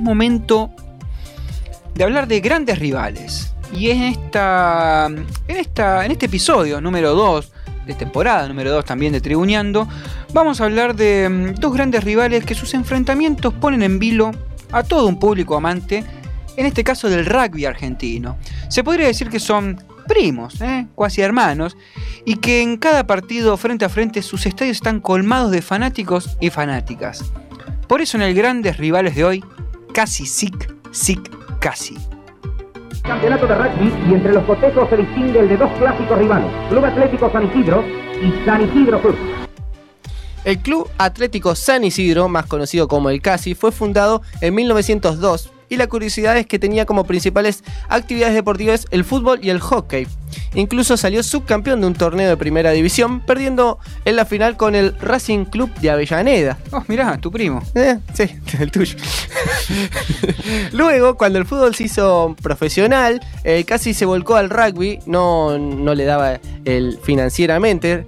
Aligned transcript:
momento 0.00 0.70
de 1.94 2.04
hablar 2.04 2.26
de 2.28 2.40
grandes 2.40 2.78
rivales. 2.78 3.54
Y 3.72 3.90
en, 3.90 4.02
esta, 4.02 5.06
en, 5.06 5.56
esta, 5.56 6.04
en 6.04 6.12
este 6.12 6.26
episodio 6.26 6.80
número 6.80 7.14
2 7.14 7.52
de 7.86 7.94
temporada, 7.94 8.48
número 8.48 8.72
2 8.72 8.84
también 8.84 9.12
de 9.12 9.20
Tribuneando, 9.20 9.88
vamos 10.32 10.60
a 10.60 10.64
hablar 10.64 10.94
de 10.96 11.28
mm, 11.28 11.60
dos 11.60 11.72
grandes 11.72 12.04
rivales 12.04 12.44
que 12.44 12.54
sus 12.54 12.74
enfrentamientos 12.74 13.54
ponen 13.54 13.82
en 13.82 13.98
vilo 13.98 14.32
a 14.72 14.82
todo 14.82 15.06
un 15.06 15.18
público 15.18 15.56
amante, 15.56 16.04
en 16.56 16.66
este 16.66 16.84
caso 16.84 17.08
del 17.08 17.26
rugby 17.26 17.64
argentino. 17.64 18.36
Se 18.68 18.84
podría 18.84 19.06
decir 19.06 19.30
que 19.30 19.40
son 19.40 19.82
primos, 20.06 20.60
¿eh? 20.60 20.86
cuasi 20.94 21.20
hermanos, 21.22 21.76
y 22.24 22.36
que 22.36 22.62
en 22.62 22.76
cada 22.76 23.06
partido 23.06 23.56
frente 23.56 23.84
a 23.84 23.88
frente 23.88 24.22
sus 24.22 24.46
estadios 24.46 24.76
están 24.76 25.00
colmados 25.00 25.50
de 25.50 25.62
fanáticos 25.62 26.36
y 26.40 26.50
fanáticas. 26.50 27.24
Por 27.86 28.00
eso 28.00 28.16
en 28.16 28.24
el 28.24 28.34
Grandes 28.34 28.76
Rivales 28.76 29.14
de 29.14 29.24
hoy, 29.24 29.44
casi 30.00 30.24
sic, 30.24 30.74
sic, 30.92 31.20
casi. 31.60 31.94
Campeonato 33.02 33.46
de 33.46 33.54
rugby 33.54 33.92
y 34.08 34.14
entre 34.14 34.32
los 34.32 34.44
cotejos 34.44 34.88
se 34.88 34.96
distingue 34.96 35.40
el 35.40 35.48
de 35.50 35.58
dos 35.58 35.70
clásicos 35.72 36.18
rivales, 36.18 36.50
Club 36.70 36.86
Atlético 36.86 37.30
San 37.30 37.46
Isidro 37.46 37.84
y 38.22 38.46
San 38.46 38.62
Isidro 38.66 39.02
Club. 39.02 39.16
El 40.44 40.58
Club 40.60 40.88
Atlético 40.96 41.54
San 41.54 41.84
Isidro, 41.84 42.30
más 42.30 42.46
conocido 42.46 42.88
como 42.88 43.10
el 43.10 43.20
CASI, 43.20 43.54
fue 43.54 43.72
fundado 43.72 44.22
en 44.40 44.54
1902 44.54 45.50
y 45.70 45.76
la 45.76 45.86
curiosidad 45.86 46.36
es 46.36 46.46
que 46.46 46.58
tenía 46.58 46.84
como 46.84 47.04
principales 47.04 47.64
actividades 47.88 48.34
deportivas 48.34 48.86
el 48.90 49.04
fútbol 49.04 49.38
y 49.42 49.48
el 49.48 49.60
hockey. 49.60 50.06
Incluso 50.54 50.96
salió 50.96 51.22
subcampeón 51.22 51.80
de 51.80 51.86
un 51.86 51.94
torneo 51.94 52.28
de 52.28 52.36
primera 52.36 52.72
división, 52.72 53.20
perdiendo 53.20 53.78
en 54.04 54.16
la 54.16 54.24
final 54.24 54.56
con 54.56 54.74
el 54.74 54.98
Racing 54.98 55.44
Club 55.44 55.72
de 55.76 55.90
Avellaneda. 55.90 56.58
Oh, 56.72 56.82
mirá, 56.88 57.16
tu 57.18 57.30
primo. 57.30 57.62
Eh, 57.74 57.98
sí, 58.12 58.28
el 58.58 58.70
tuyo. 58.70 58.98
Luego, 60.72 61.16
cuando 61.16 61.38
el 61.38 61.46
fútbol 61.46 61.74
se 61.74 61.84
hizo 61.84 62.36
profesional, 62.42 63.20
eh, 63.44 63.64
casi 63.64 63.94
se 63.94 64.04
volcó 64.04 64.36
al 64.36 64.50
rugby, 64.50 64.98
no, 65.06 65.56
no 65.56 65.94
le 65.94 66.04
daba 66.04 66.40
el 66.64 66.98
financieramente, 67.02 68.06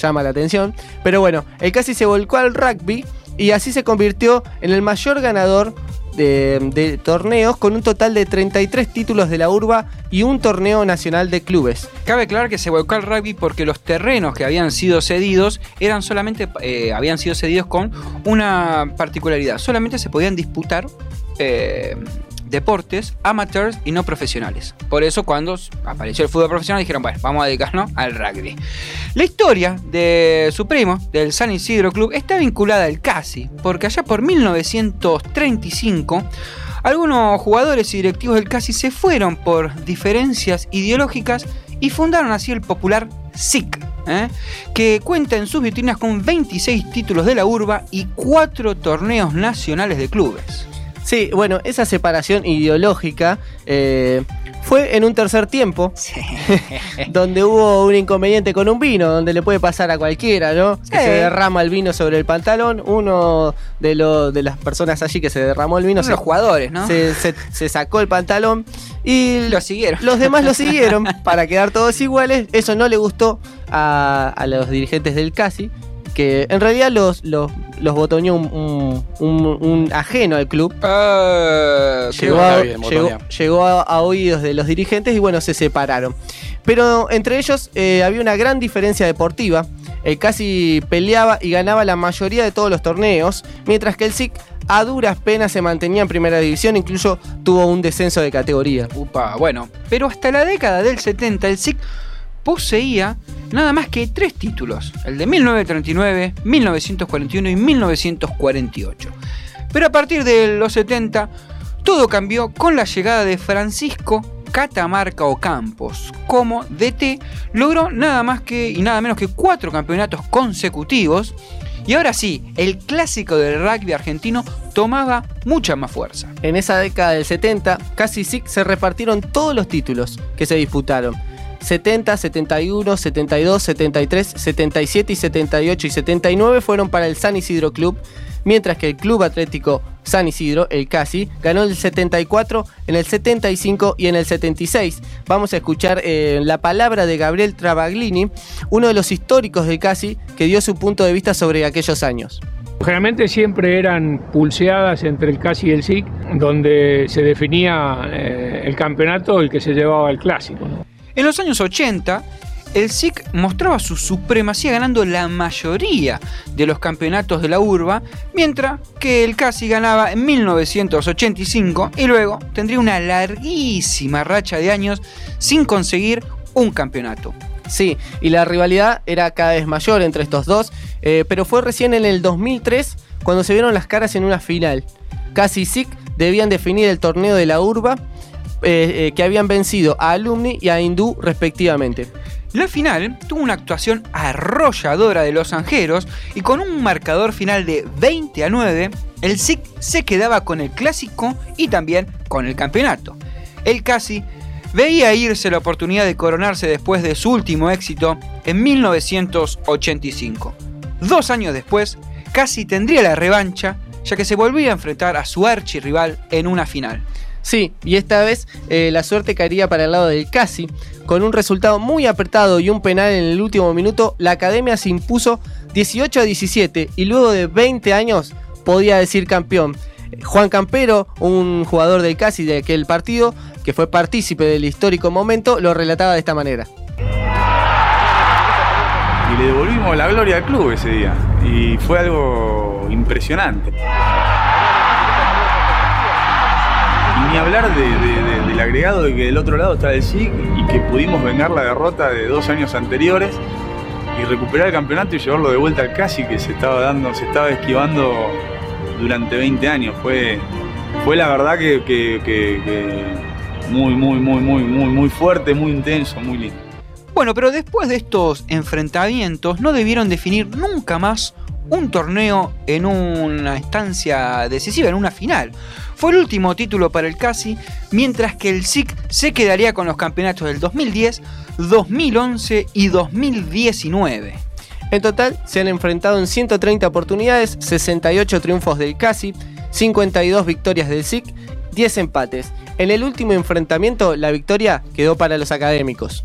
llama 0.00 0.22
la 0.22 0.30
atención, 0.30 0.74
pero 1.04 1.20
bueno, 1.20 1.44
el 1.60 1.70
casi 1.72 1.94
se 1.94 2.06
volcó 2.06 2.36
al 2.36 2.54
rugby 2.54 3.04
y 3.38 3.52
así 3.52 3.72
se 3.72 3.84
convirtió 3.84 4.42
en 4.60 4.72
el 4.72 4.82
mayor 4.82 5.20
ganador 5.20 5.74
de, 6.16 7.00
torneos 7.02 7.56
con 7.56 7.74
un 7.74 7.82
total 7.82 8.14
de 8.14 8.26
33 8.26 8.92
títulos 8.92 9.30
de 9.30 9.38
la 9.38 9.48
urba 9.48 9.86
y 10.10 10.22
un 10.22 10.40
torneo 10.40 10.84
nacional 10.84 11.30
de 11.30 11.42
clubes. 11.42 11.88
Cabe 12.04 12.22
aclarar 12.22 12.48
que 12.48 12.58
se 12.58 12.70
volcó 12.70 12.94
al 12.94 13.02
rugby 13.02 13.34
porque 13.34 13.64
los 13.64 13.80
terrenos 13.80 14.34
que 14.34 14.44
habían 14.44 14.70
sido 14.70 15.00
cedidos 15.00 15.60
eran 15.80 16.02
solamente 16.02 16.48
eh, 16.60 16.92
habían 16.92 17.18
sido 17.18 17.34
cedidos 17.34 17.66
con 17.66 17.92
una 18.24 18.94
particularidad, 18.96 19.58
solamente 19.58 19.98
se 19.98 20.10
podían 20.10 20.36
disputar 20.36 20.86
eh, 21.38 21.96
deportes 22.52 23.16
amateurs 23.24 23.78
y 23.84 23.90
no 23.90 24.04
profesionales. 24.04 24.76
Por 24.88 25.02
eso 25.02 25.24
cuando 25.24 25.58
apareció 25.84 26.24
el 26.24 26.30
fútbol 26.30 26.50
profesional 26.50 26.80
dijeron, 26.80 27.02
bueno, 27.02 27.18
vamos 27.20 27.42
a 27.42 27.46
dedicarnos 27.46 27.90
al 27.96 28.14
rugby. 28.14 28.54
La 29.14 29.24
historia 29.24 29.76
de 29.90 30.50
su 30.52 30.68
primo, 30.68 31.00
del 31.10 31.32
San 31.32 31.50
Isidro 31.50 31.90
Club, 31.90 32.12
está 32.12 32.36
vinculada 32.36 32.84
al 32.84 33.00
CASI, 33.00 33.50
porque 33.62 33.86
allá 33.86 34.04
por 34.04 34.22
1935 34.22 36.22
algunos 36.84 37.40
jugadores 37.40 37.92
y 37.94 37.98
directivos 37.98 38.36
del 38.36 38.48
CASI 38.48 38.72
se 38.72 38.90
fueron 38.90 39.36
por 39.36 39.84
diferencias 39.84 40.68
ideológicas 40.72 41.46
y 41.80 41.90
fundaron 41.90 42.32
así 42.32 42.52
el 42.52 42.60
popular 42.60 43.08
SIC, 43.34 43.78
¿eh? 44.06 44.28
que 44.74 45.00
cuenta 45.02 45.36
en 45.36 45.46
sus 45.46 45.62
vitrinas 45.62 45.96
con 45.96 46.24
26 46.24 46.90
títulos 46.90 47.24
de 47.24 47.34
la 47.34 47.44
urba 47.44 47.84
y 47.90 48.06
4 48.16 48.76
torneos 48.76 49.32
nacionales 49.32 49.98
de 49.98 50.08
clubes. 50.08 50.66
Sí, 51.04 51.30
bueno, 51.32 51.60
esa 51.64 51.84
separación 51.84 52.46
ideológica 52.46 53.38
eh, 53.66 54.22
fue 54.62 54.96
en 54.96 55.04
un 55.04 55.14
tercer 55.14 55.46
tiempo, 55.46 55.92
donde 57.08 57.42
hubo 57.44 57.84
un 57.84 57.94
inconveniente 57.94 58.52
con 58.52 58.68
un 58.68 58.78
vino, 58.78 59.08
donde 59.08 59.32
le 59.32 59.42
puede 59.42 59.58
pasar 59.58 59.90
a 59.90 59.98
cualquiera, 59.98 60.52
¿no? 60.52 60.78
Que 60.90 60.98
se 60.98 61.10
derrama 61.10 61.62
el 61.62 61.70
vino 61.70 61.92
sobre 61.92 62.18
el 62.18 62.24
pantalón. 62.24 62.82
Uno 62.84 63.54
de, 63.80 63.94
de 64.32 64.42
las 64.42 64.56
personas 64.58 65.02
allí 65.02 65.20
que 65.20 65.30
se 65.30 65.40
derramó 65.40 65.78
el 65.78 65.84
vino, 65.84 66.02
los 66.02 66.18
jugadores, 66.18 66.70
¿no? 66.70 66.86
Se, 66.86 67.68
sacó 67.68 68.00
el 68.00 68.08
pantalón 68.08 68.64
y 69.02 69.48
lo 69.48 69.60
siguieron. 69.60 69.98
Los 70.04 70.18
demás 70.18 70.44
lo 70.44 70.54
siguieron 70.62 71.04
para 71.24 71.46
quedar 71.46 71.72
todos 71.72 72.00
iguales. 72.00 72.46
Eso 72.52 72.76
no 72.76 72.88
le 72.88 72.96
gustó 72.96 73.40
a, 73.68 74.32
a 74.36 74.46
los 74.46 74.70
dirigentes 74.70 75.14
del 75.14 75.32
CASI 75.32 75.70
que 76.12 76.46
en 76.50 76.60
realidad 76.60 76.90
los, 76.90 77.24
los, 77.24 77.50
los 77.82 77.94
botoneó 77.94 78.34
un, 78.36 79.90
ajeno 79.92 80.36
al 80.36 80.48
club. 80.48 80.74
Ah, 80.82 82.10
llegó, 82.18 83.64
a, 83.64 84.00
oídos 84.00 84.42
de 84.42 84.54
los 84.54 84.66
dirigentes 84.66 85.14
y 85.14 85.18
bueno, 85.18 85.40
se 85.40 85.52
separaron. 85.52 86.14
Pero 86.64 87.10
entre 87.10 87.38
ellos 87.38 87.70
eh, 87.74 88.02
había 88.04 88.20
una 88.20 88.36
gran 88.36 88.60
diferencia 88.60 89.04
deportiva. 89.04 89.66
El 90.04 90.18
casi 90.18 90.82
peleaba 90.88 91.38
y 91.40 91.50
ganaba 91.50 91.84
la 91.84 91.96
mayoría 91.96 92.44
de 92.44 92.52
todos 92.52 92.70
los 92.70 92.82
torneos, 92.82 93.44
mientras 93.66 93.96
que 93.96 94.04
el 94.04 94.12
SIC 94.12 94.32
a 94.68 94.84
duras 94.84 95.18
penas 95.18 95.52
se 95.52 95.62
mantenía 95.62 96.02
en 96.02 96.08
primera 96.08 96.38
división, 96.38 96.76
incluso 96.76 97.18
tuvo 97.44 97.66
un 97.66 97.82
descenso 97.82 98.20
de 98.20 98.30
categoría. 98.30 98.88
Upa, 98.94 99.36
bueno, 99.36 99.68
pero 99.88 100.06
hasta 100.06 100.30
la 100.30 100.44
década 100.44 100.82
del 100.82 100.98
70 100.98 101.48
el 101.48 101.58
SIC 101.58 101.78
poseía 102.42 103.16
nada 103.52 103.72
más 103.72 103.88
que 103.88 104.06
tres 104.06 104.34
títulos, 104.34 104.92
el 105.04 105.18
de 105.18 105.26
1939, 105.26 106.34
1941 106.44 107.50
y 107.50 107.56
1948. 107.56 109.10
Pero 109.72 109.86
a 109.86 109.90
partir 109.90 110.24
de 110.24 110.58
los 110.58 110.72
70, 110.72 111.28
todo 111.84 112.08
cambió 112.08 112.52
con 112.52 112.76
la 112.76 112.84
llegada 112.84 113.24
de 113.24 113.38
Francisco 113.38 114.22
Catamarca 114.50 115.24
Ocampos. 115.24 116.12
Como 116.26 116.64
DT, 116.64 117.20
logró 117.52 117.90
nada 117.90 118.22
más 118.22 118.42
que 118.42 118.70
y 118.70 118.82
nada 118.82 119.00
menos 119.00 119.16
que 119.16 119.28
cuatro 119.28 119.72
campeonatos 119.72 120.22
consecutivos. 120.28 121.34
Y 121.86 121.94
ahora 121.94 122.12
sí, 122.12 122.44
el 122.56 122.78
clásico 122.78 123.36
del 123.36 123.60
rugby 123.60 123.92
argentino 123.92 124.44
tomaba 124.74 125.24
mucha 125.44 125.74
más 125.74 125.90
fuerza. 125.90 126.28
En 126.42 126.54
esa 126.54 126.78
década 126.78 127.12
del 127.12 127.24
70, 127.24 127.78
casi 127.94 128.24
sí 128.24 128.42
se 128.46 128.62
repartieron 128.62 129.20
todos 129.20 129.54
los 129.54 129.66
títulos 129.66 130.20
que 130.36 130.46
se 130.46 130.54
disputaron 130.54 131.31
70, 131.62 132.16
71, 132.16 132.96
72, 132.96 133.62
73, 133.62 134.34
77 134.36 135.12
y 135.12 135.16
78 135.16 135.86
y 135.86 135.90
79 135.90 136.60
fueron 136.60 136.88
para 136.88 137.06
el 137.06 137.16
San 137.16 137.36
Isidro 137.36 137.72
Club, 137.72 137.96
mientras 138.44 138.76
que 138.76 138.88
el 138.88 138.96
Club 138.96 139.22
Atlético 139.22 139.82
San 140.02 140.28
Isidro, 140.28 140.66
el 140.70 140.88
CASI, 140.88 141.28
ganó 141.42 141.62
el 141.62 141.76
74, 141.76 142.64
en 142.86 142.96
el 142.96 143.04
75 143.04 143.94
y 143.96 144.08
en 144.08 144.16
el 144.16 144.24
76. 144.24 145.00
Vamos 145.26 145.52
a 145.52 145.58
escuchar 145.58 146.00
eh, 146.04 146.40
la 146.42 146.58
palabra 146.58 147.06
de 147.06 147.16
Gabriel 147.16 147.54
Travaglini, 147.54 148.30
uno 148.70 148.88
de 148.88 148.94
los 148.94 149.12
históricos 149.12 149.66
del 149.66 149.78
CASI, 149.78 150.18
que 150.36 150.46
dio 150.46 150.60
su 150.60 150.74
punto 150.74 151.04
de 151.04 151.12
vista 151.12 151.34
sobre 151.34 151.64
aquellos 151.64 152.02
años. 152.02 152.40
Generalmente 152.80 153.28
siempre 153.28 153.78
eran 153.78 154.18
pulseadas 154.32 155.04
entre 155.04 155.30
el 155.30 155.38
CASI 155.38 155.68
y 155.68 155.70
el 155.70 155.82
SIC, 155.84 156.06
donde 156.34 157.04
se 157.08 157.22
definía 157.22 158.10
eh, 158.12 158.62
el 158.64 158.74
campeonato 158.74 159.40
el 159.40 159.48
que 159.48 159.60
se 159.60 159.72
llevaba 159.72 160.10
el 160.10 160.18
clásico. 160.18 160.66
En 161.14 161.24
los 161.24 161.38
años 161.38 161.60
80, 161.60 162.24
el 162.74 162.90
SIC 162.90 163.34
mostraba 163.34 163.78
su 163.78 163.96
supremacía 163.96 164.72
ganando 164.72 165.04
la 165.04 165.28
mayoría 165.28 166.20
de 166.54 166.66
los 166.66 166.78
campeonatos 166.78 167.42
de 167.42 167.48
la 167.48 167.60
urba, 167.60 168.02
mientras 168.34 168.80
que 168.98 169.24
el 169.24 169.36
CASI 169.36 169.68
ganaba 169.68 170.12
en 170.12 170.24
1985 170.24 171.90
y 171.96 172.06
luego 172.06 172.38
tendría 172.54 172.80
una 172.80 172.98
larguísima 172.98 174.24
racha 174.24 174.56
de 174.56 174.70
años 174.70 175.02
sin 175.38 175.64
conseguir 175.66 176.24
un 176.54 176.70
campeonato. 176.70 177.34
Sí, 177.68 177.96
y 178.20 178.30
la 178.30 178.44
rivalidad 178.44 179.02
era 179.06 179.30
cada 179.30 179.52
vez 179.52 179.66
mayor 179.66 180.02
entre 180.02 180.22
estos 180.22 180.46
dos, 180.46 180.72
eh, 181.02 181.24
pero 181.28 181.44
fue 181.44 181.62
recién 181.62 181.94
en 181.94 182.04
el 182.04 182.22
2003 182.22 182.96
cuando 183.22 183.44
se 183.44 183.52
vieron 183.52 183.74
las 183.74 183.86
caras 183.86 184.14
en 184.14 184.24
una 184.24 184.40
final. 184.40 184.84
CASI 185.34 185.62
y 185.62 185.66
SIC 185.66 185.88
debían 186.16 186.48
definir 186.48 186.88
el 186.88 186.98
torneo 186.98 187.34
de 187.34 187.46
la 187.46 187.60
urba 187.60 187.96
eh, 188.62 189.08
eh, 189.08 189.12
que 189.14 189.22
habían 189.22 189.48
vencido 189.48 189.96
a 189.98 190.12
Alumni 190.12 190.58
y 190.60 190.68
a 190.68 190.80
Hindú 190.80 191.16
respectivamente. 191.20 192.06
La 192.52 192.68
final 192.68 193.18
tuvo 193.28 193.40
una 193.40 193.54
actuación 193.54 194.02
arrolladora 194.12 195.22
de 195.22 195.32
los 195.32 195.52
Anjeros 195.54 196.06
y 196.34 196.42
con 196.42 196.60
un 196.60 196.82
marcador 196.82 197.32
final 197.32 197.64
de 197.64 197.86
20 197.98 198.44
a 198.44 198.50
9, 198.50 198.90
el 199.22 199.38
SIC 199.38 199.60
se 199.80 200.04
quedaba 200.04 200.44
con 200.44 200.60
el 200.60 200.70
clásico 200.70 201.34
y 201.56 201.68
también 201.68 202.08
con 202.28 202.46
el 202.46 202.54
campeonato. 202.54 203.16
El 203.64 203.82
casi 203.82 204.22
veía 204.74 205.14
irse 205.14 205.50
la 205.50 205.58
oportunidad 205.58 206.04
de 206.04 206.16
coronarse 206.16 206.66
después 206.66 207.02
de 207.02 207.14
su 207.14 207.30
último 207.30 207.70
éxito 207.70 208.18
en 208.44 208.62
1985. 208.62 210.54
Dos 211.00 211.30
años 211.30 211.54
después, 211.54 211.96
casi 212.32 212.64
tendría 212.64 213.02
la 213.02 213.14
revancha, 213.14 213.76
ya 214.04 214.16
que 214.16 214.24
se 214.24 214.36
volvía 214.36 214.68
a 214.70 214.72
enfrentar 214.72 215.16
a 215.16 215.24
su 215.24 215.46
archirrival 215.46 216.18
en 216.30 216.46
una 216.46 216.66
final. 216.66 217.02
Sí, 217.42 217.72
y 217.84 217.96
esta 217.96 218.22
vez 218.22 218.46
eh, 218.68 218.90
la 218.92 219.02
suerte 219.02 219.34
caería 219.34 219.68
para 219.68 219.84
el 219.84 219.92
lado 219.92 220.06
del 220.06 220.30
Casi. 220.30 220.68
Con 221.06 221.22
un 221.22 221.32
resultado 221.32 221.78
muy 221.78 222.06
apretado 222.06 222.60
y 222.60 222.70
un 222.70 222.80
penal 222.80 223.12
en 223.12 223.24
el 223.24 223.40
último 223.40 223.74
minuto, 223.74 224.14
la 224.18 224.30
academia 224.30 224.76
se 224.76 224.88
impuso 224.88 225.40
18 225.74 226.20
a 226.20 226.22
17 226.22 226.90
y 226.94 227.04
luego 227.04 227.32
de 227.32 227.48
20 227.48 227.92
años 227.92 228.32
podía 228.64 228.98
decir 228.98 229.26
campeón. 229.26 229.76
Juan 230.22 230.48
Campero, 230.48 231.08
un 231.20 231.64
jugador 231.64 232.02
del 232.02 232.16
casi 232.16 232.44
de 232.44 232.58
aquel 232.58 232.86
partido, 232.86 233.34
que 233.64 233.72
fue 233.72 233.90
partícipe 233.90 234.44
del 234.44 234.64
histórico 234.64 235.10
momento, 235.10 235.58
lo 235.58 235.74
relataba 235.74 236.12
de 236.12 236.18
esta 236.18 236.34
manera. 236.34 236.66
Y 239.32 239.38
le 239.38 239.46
devolvimos 239.46 239.96
la 239.96 240.08
gloria 240.08 240.36
al 240.36 240.44
club 240.44 240.72
ese 240.72 240.90
día. 240.90 241.14
Y 241.44 241.78
fue 241.78 242.00
algo 242.00 242.86
impresionante. 242.90 243.72
Ni 247.32 247.38
hablar 247.38 247.74
de- 247.74 247.80
de- 247.82 248.22
de- 248.42 248.46
del 248.48 248.60
agregado 248.60 249.02
de 249.02 249.14
que 249.14 249.24
del 249.26 249.38
otro 249.38 249.56
lado 249.56 249.74
está 249.74 249.92
el 249.92 250.02
SIC 250.02 250.30
y 250.56 250.66
que 250.66 250.80
pudimos 250.80 251.22
vengar 251.22 251.50
la 251.50 251.62
derrota 251.64 252.10
de 252.10 252.26
dos 252.28 252.48
años 252.48 252.74
anteriores 252.74 253.34
y 254.20 254.24
recuperar 254.24 254.66
el 254.68 254.72
campeonato 254.72 255.16
y 255.16 255.18
llevarlo 255.18 255.50
de 255.50 255.56
vuelta 255.56 255.82
al 255.82 255.92
casi 255.94 256.24
que 256.24 256.38
se 256.38 256.52
estaba 256.52 256.80
dando, 256.80 257.14
se 257.14 257.24
estaba 257.24 257.48
esquivando 257.48 258.12
durante 259.00 259.36
20 259.36 259.68
años. 259.68 259.94
Fue, 260.02 260.38
fue 261.04 261.16
la 261.16 261.28
verdad 261.28 261.58
que, 261.58 261.82
que- 261.84 262.20
que- 262.24 262.60
que 262.64 263.04
muy, 263.70 263.94
muy, 263.94 264.18
muy, 264.18 264.40
muy, 264.40 264.62
muy, 264.64 264.84
muy 264.90 265.08
fuerte, 265.08 265.54
muy 265.54 265.72
intenso, 265.72 266.20
muy 266.20 266.36
lindo. 266.36 266.56
Bueno, 267.14 267.32
pero 267.34 267.50
después 267.50 267.88
de 267.88 267.96
estos 267.96 268.44
enfrentamientos 268.48 269.60
no 269.60 269.72
debieron 269.72 270.08
definir 270.08 270.48
nunca 270.56 270.98
más 270.98 271.34
un 271.70 271.90
torneo 271.90 272.52
en 272.66 272.86
una 272.86 273.56
instancia 273.56 274.48
decisiva, 274.48 274.88
en 274.88 274.94
una 274.94 275.10
final. 275.10 275.52
Fue 275.94 276.12
el 276.12 276.18
último 276.18 276.56
título 276.56 276.90
para 276.90 277.06
el 277.06 277.16
Casi, 277.16 277.56
mientras 277.90 278.34
que 278.36 278.50
el 278.50 278.64
SIC 278.64 278.94
se 279.08 279.32
quedaría 279.32 279.72
con 279.72 279.86
los 279.86 279.96
campeonatos 279.96 280.48
del 280.48 280.60
2010, 280.60 281.22
2011 281.58 282.66
y 282.72 282.88
2019. 282.88 284.34
En 284.90 285.00
total 285.00 285.38
se 285.46 285.60
han 285.60 285.68
enfrentado 285.68 286.18
en 286.18 286.26
130 286.26 286.86
oportunidades, 286.86 287.56
68 287.60 288.40
triunfos 288.40 288.78
del 288.78 288.96
Casi, 288.96 289.32
52 289.70 290.44
victorias 290.44 290.88
del 290.88 291.04
SIC, 291.04 291.24
10 291.72 291.98
empates. 291.98 292.52
En 292.78 292.90
el 292.90 293.02
último 293.02 293.32
enfrentamiento 293.32 294.16
la 294.16 294.30
victoria 294.30 294.82
quedó 294.94 295.16
para 295.16 295.38
los 295.38 295.52
académicos. 295.52 296.24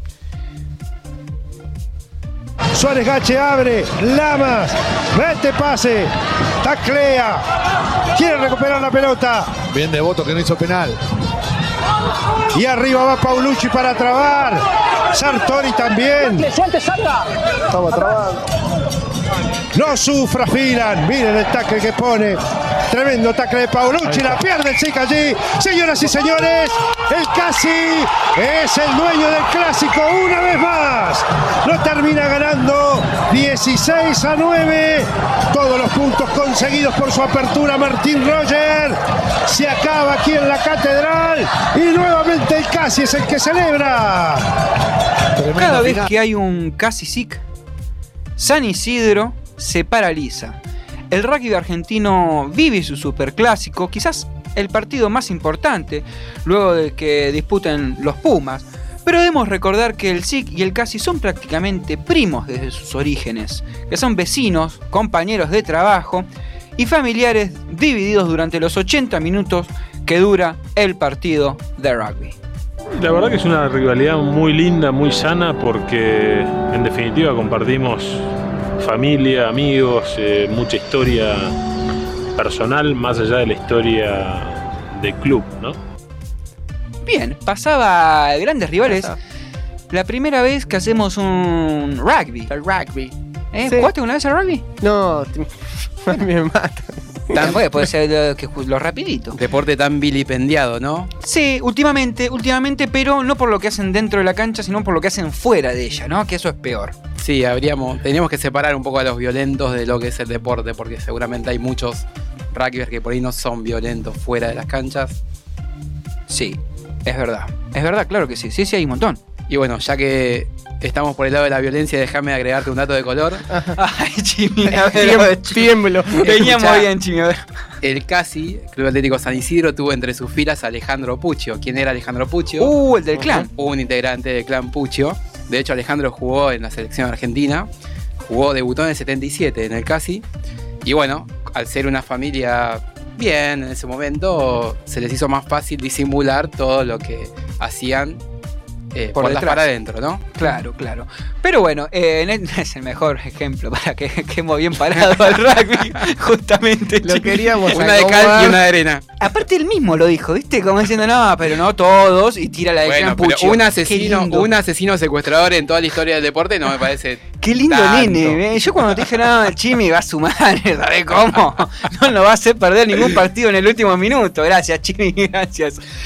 Suárez 2.78 3.08
Gache 3.08 3.40
abre, 3.40 3.84
Lamas, 4.04 4.72
mete 5.18 5.52
pase, 5.54 6.06
taclea, 6.64 7.42
quiere 8.16 8.38
recuperar 8.38 8.80
la 8.80 8.92
pelota. 8.92 9.46
Bien 9.74 9.92
de 9.92 10.00
voto 10.00 10.24
que 10.24 10.32
no 10.32 10.40
hizo 10.40 10.56
penal. 10.56 10.96
Y 12.56 12.66
arriba 12.66 13.04
va 13.04 13.16
Paulucci 13.18 13.68
para 13.70 13.96
trabar. 13.96 14.60
Sartori 15.12 15.72
también. 15.72 16.44
Estaba 16.44 17.90
trabado. 17.90 18.46
No 19.76 19.98
sufra 19.98 20.46
Filan. 20.46 21.08
Miren 21.08 21.36
el 21.36 21.46
tackle 21.48 21.80
que 21.80 21.94
pone. 21.94 22.36
Tremendo 22.92 23.34
tackle 23.34 23.62
de 23.62 23.68
Paulucci. 23.68 24.22
La 24.22 24.38
pierde 24.38 24.72
el 24.72 24.78
Sica 24.78 25.02
allí. 25.02 25.36
Señoras 25.60 26.02
y 26.04 26.08
señores, 26.08 26.70
el 27.16 27.28
casi 27.36 27.70
es 28.38 28.78
el 28.78 28.96
dueño 28.96 29.30
del 29.30 29.44
clásico 29.52 30.02
una 30.26 30.42
vez 30.42 30.58
más. 30.58 31.26
Lo 31.66 31.80
termina 31.80 32.28
ganando 32.28 33.02
16 33.32 34.26
a 34.26 34.36
9. 34.36 35.06
Todos 35.54 35.80
los 35.80 35.92
puntos 35.92 36.30
conseguidos 36.30 36.94
por 36.96 37.12
su 37.12 37.22
apertura 37.22 37.78
Martín 37.78 38.28
Roger. 38.28 38.96
Se 39.46 39.68
acaba 39.68 40.14
aquí 40.14 40.34
en 40.34 40.48
la 40.48 40.58
catedral. 40.58 41.48
Y 41.76 41.98
nuevamente 41.98 42.58
el 42.58 42.68
casi 42.68 43.04
es 43.04 43.14
el 43.14 43.26
que 43.26 43.40
celebra. 43.40 44.36
Cada 45.58 45.82
vez 45.82 45.98
que 46.08 46.20
hay 46.20 46.34
un 46.34 46.72
Casi 46.72 47.06
SIC, 47.06 47.40
San 48.36 48.64
Isidro 48.64 49.34
se 49.58 49.84
paraliza. 49.84 50.62
El 51.10 51.24
rugby 51.24 51.54
argentino 51.54 52.52
vive 52.54 52.84
su 52.84 52.98
superclásico, 52.98 53.90
quizás 53.90 54.28
el 54.56 54.70
partido 54.70 55.10
más 55.10 55.30
importante, 55.32 56.04
luego 56.46 56.74
de 56.74 56.94
que 56.94 57.32
disputen 57.32 57.98
los 58.02 58.16
Pumas. 58.16 58.66
Pero 59.06 59.20
debemos 59.20 59.48
recordar 59.48 59.96
que 59.96 60.12
el 60.12 60.26
SIC 60.26 60.52
y 60.52 60.64
el 60.64 60.74
CASI 60.74 61.00
son 61.00 61.22
prácticamente 61.22 61.98
primos 61.98 62.46
desde 62.46 62.72
sus 62.72 62.94
orígenes, 62.94 63.64
que 63.90 63.96
son 63.96 64.18
vecinos, 64.18 64.82
compañeros 64.90 65.50
de 65.50 65.64
trabajo 65.64 66.26
y 66.76 66.86
familiares 66.88 67.52
divididos 67.72 68.28
durante 68.28 68.60
los 68.60 68.76
80 68.76 69.20
minutos 69.22 69.66
que 70.06 70.20
dura 70.20 70.58
el 70.76 70.98
partido 70.98 71.56
de 71.78 71.94
rugby. 71.94 72.32
La 73.02 73.12
verdad 73.12 73.30
que 73.30 73.36
es 73.36 73.46
una 73.46 73.70
rivalidad 73.70 74.18
muy 74.18 74.52
linda, 74.52 74.92
muy 74.92 75.12
sana, 75.12 75.58
porque 75.58 76.42
en 76.74 76.84
definitiva 76.84 77.34
compartimos 77.34 78.04
familia, 78.80 79.48
amigos, 79.48 80.16
eh, 80.18 80.50
mucha 80.50 80.78
historia 80.78 81.36
personal, 82.36 82.96
más 82.96 83.20
allá 83.20 83.38
de 83.38 83.48
la 83.48 83.54
historia 83.54 85.00
del 85.02 85.14
club, 85.16 85.44
¿no? 85.62 85.74
Bien, 87.06 87.38
pasaba 87.46 88.30
a 88.30 88.38
grandes 88.38 88.70
rivales. 88.70 89.08
La 89.92 90.04
primera 90.04 90.42
vez 90.42 90.66
que 90.66 90.76
hacemos 90.76 91.18
un 91.18 91.98
rugby. 91.98 92.48
El 92.50 92.64
rugby. 92.64 93.10
¿Eh? 93.54 93.70
Sí. 93.70 93.78
¿Jugaste 93.78 94.02
una 94.02 94.14
vez 94.16 94.26
al 94.26 94.34
rugby? 94.34 94.64
No, 94.82 95.24
me 96.18 96.44
mata. 96.44 96.84
Puede, 97.72 97.88
ser 97.88 98.10
lo, 98.10 98.36
que 98.36 98.48
lo 98.66 98.80
rapidito. 98.80 99.32
Deporte 99.32 99.76
tan 99.76 100.00
vilipendiado, 100.00 100.80
¿no? 100.80 101.10
Sí, 101.24 101.60
últimamente, 101.62 102.30
últimamente, 102.30 102.88
pero 102.88 103.24
no 103.24 103.36
por 103.36 103.50
lo 103.50 103.60
que 103.60 103.68
hacen 103.68 103.92
dentro 103.92 104.20
de 104.20 104.26
la 104.26 104.34
cancha, 104.34 104.64
sino 104.64 104.84
por 104.84 104.94
lo 104.94 105.02
que 105.02 105.08
hacen 105.08 105.32
fuera 105.34 105.74
de 105.74 105.86
ella, 105.86 106.08
¿no? 106.08 106.26
Que 106.26 106.36
eso 106.36 106.50
es 106.50 106.56
peor. 106.56 106.92
Sí, 107.28 107.44
habríamos, 107.44 108.02
teníamos 108.02 108.30
que 108.30 108.38
separar 108.38 108.74
un 108.74 108.84
poco 108.84 109.00
a 109.00 109.04
los 109.04 109.18
violentos 109.18 109.74
de 109.74 109.86
lo 109.86 110.00
que 110.00 110.08
es 110.08 110.20
el 110.22 110.30
deporte, 110.30 110.74
porque 110.74 111.02
seguramente 111.02 111.50
hay 111.50 111.60
muchos 111.60 112.06
rugbyers 112.54 112.88
que 112.88 113.02
por 113.02 113.12
ahí 113.12 113.20
no 113.20 113.34
son 113.34 113.64
violentos 113.64 114.16
fuera 114.16 114.48
de 114.48 114.56
las 114.56 114.66
canchas. 114.66 115.26
Sí, 116.26 116.58
es 117.04 117.18
verdad. 117.18 117.42
Es 117.74 117.84
verdad, 117.84 118.08
claro 118.08 118.30
que 118.30 118.38
sí. 118.38 118.50
Sí, 118.50 118.66
sí, 118.66 118.78
hay 118.78 118.86
un 118.86 118.92
montón. 118.92 119.20
Y 119.50 119.58
bueno, 119.58 119.78
ya 119.80 119.98
que 119.98 120.48
estamos 120.80 121.18
por 121.18 121.28
el 121.28 121.34
lado 121.34 121.44
de 121.44 121.50
la 121.50 121.60
violencia, 121.60 122.00
déjame 122.00 122.32
agregarte 122.32 122.70
un 122.70 122.78
dato 122.78 122.94
de 122.94 123.04
color. 123.04 123.34
Ay, 123.78 124.14
Jimmy, 124.24 124.74
a 124.74 124.88
ver, 124.88 125.36
Tiemblo. 125.36 126.06
Veníamos 126.26 126.80
bien, 126.80 127.02
Jimmy, 127.02 127.20
a 127.20 127.28
ver. 127.28 127.38
El 127.82 128.06
CASI, 128.06 128.62
Club 128.74 128.88
Atlético 128.88 129.20
San 129.20 129.36
Isidro, 129.36 129.76
tuvo 129.76 129.92
entre 129.92 130.14
sus 130.14 130.32
filas 130.32 130.64
a 130.64 130.68
Alejandro 130.68 131.20
Puccio. 131.20 131.60
¿Quién 131.60 131.78
era 131.78 131.92
Alejandro 131.92 132.26
Puccio? 132.26 132.64
Uh, 132.64 132.96
el 132.96 133.04
del 133.04 133.18
clan. 133.18 133.50
un 133.58 133.82
integrante 133.82 134.30
del 134.30 134.46
clan 134.46 134.72
Puccio. 134.72 135.14
De 135.50 135.60
hecho, 135.60 135.74
Alejandro 135.74 136.12
jugó 136.12 136.52
en 136.52 136.62
la 136.62 136.72
selección 136.72 137.10
argentina. 137.10 137.68
Jugó, 138.28 138.54
debutó 138.54 138.84
en 138.84 138.90
el 138.90 138.96
77 138.96 139.66
en 139.66 139.74
el 139.74 139.84
CASI. 139.84 140.22
Y 140.84 140.94
bueno, 140.94 141.28
al 141.54 141.68
ser 141.68 141.88
una 141.88 142.02
familia 142.02 142.82
bien 143.18 143.64
en 143.64 143.72
ese 143.72 143.88
momento, 143.88 144.78
se 144.86 145.02
les 145.02 145.12
hizo 145.12 145.28
más 145.28 145.46
fácil 145.46 145.80
disimular 145.80 146.50
todo 146.50 146.84
lo 146.84 147.00
que 147.00 147.28
hacían 147.60 148.18
eh, 148.96 149.12
Por 149.14 149.26
detrás. 149.28 149.46
para 149.46 149.62
adentro, 149.64 150.00
¿no? 150.02 150.20
Claro, 150.38 150.74
claro. 150.74 151.08
Pero 151.42 151.62
bueno, 151.62 151.88
eh, 151.92 152.22
el- 152.28 152.50
es 152.60 152.76
el 152.76 152.84
mejor 152.84 153.20
ejemplo 153.24 153.70
para 153.72 153.96
que 153.96 154.08
quedemos 154.36 154.58
bien 154.58 154.74
parado 154.76 155.16
al 155.24 155.34
rugby, 155.36 155.92
justamente. 156.20 157.02
Lo 157.04 157.22
queríamos 157.22 157.74
Una 157.74 157.94
de 157.94 158.06
cal 158.06 158.44
y 158.44 158.48
una 158.48 158.62
de 158.64 158.68
arena. 158.68 159.02
Aparte 159.20 159.56
él 159.56 159.66
mismo 159.66 159.98
lo 159.98 160.06
dijo, 160.08 160.34
¿viste? 160.34 160.62
Como 160.62 160.80
diciendo, 160.80 161.06
no, 161.08 161.36
pero 161.38 161.58
no 161.58 161.76
todos, 161.76 162.38
y 162.38 162.50
tira 162.50 162.74
la 162.74 162.82
de 162.82 162.88
Bueno, 162.88 163.16
pero 163.16 163.36
un 163.52 163.62
asesino, 163.62 164.24
un 164.24 164.54
asesino 164.54 164.98
secuestrador 164.98 165.54
en 165.54 165.68
toda 165.68 165.80
la 165.82 165.88
historia 165.88 166.16
del 166.16 166.24
deporte 166.24 166.60
no 166.60 166.70
me 166.70 166.80
parece. 166.80 167.20
Qué 167.40 167.54
lindo 167.54 167.76
tanto. 167.78 168.10
nene, 168.10 168.56
¿eh? 168.56 168.60
Yo 168.60 168.74
cuando 168.74 168.96
te 168.96 169.02
dije, 169.02 169.18
no, 169.18 169.44
el 169.46 169.54
Chimi 169.56 169.90
va 169.90 170.00
a 170.00 170.02
sumar, 170.02 170.34
¿sabes 170.64 171.06
cómo? 171.06 171.56
No 172.02 172.12
nos 172.12 172.24
va 172.26 172.32
a 172.32 172.34
hacer 172.34 172.56
perder 172.56 172.88
ningún 172.88 173.14
partido 173.14 173.50
en 173.50 173.56
el 173.56 173.68
último 173.68 173.96
minuto. 173.96 174.42
Gracias, 174.44 174.82
Chimi, 174.82 175.12
gracias. 175.12 175.80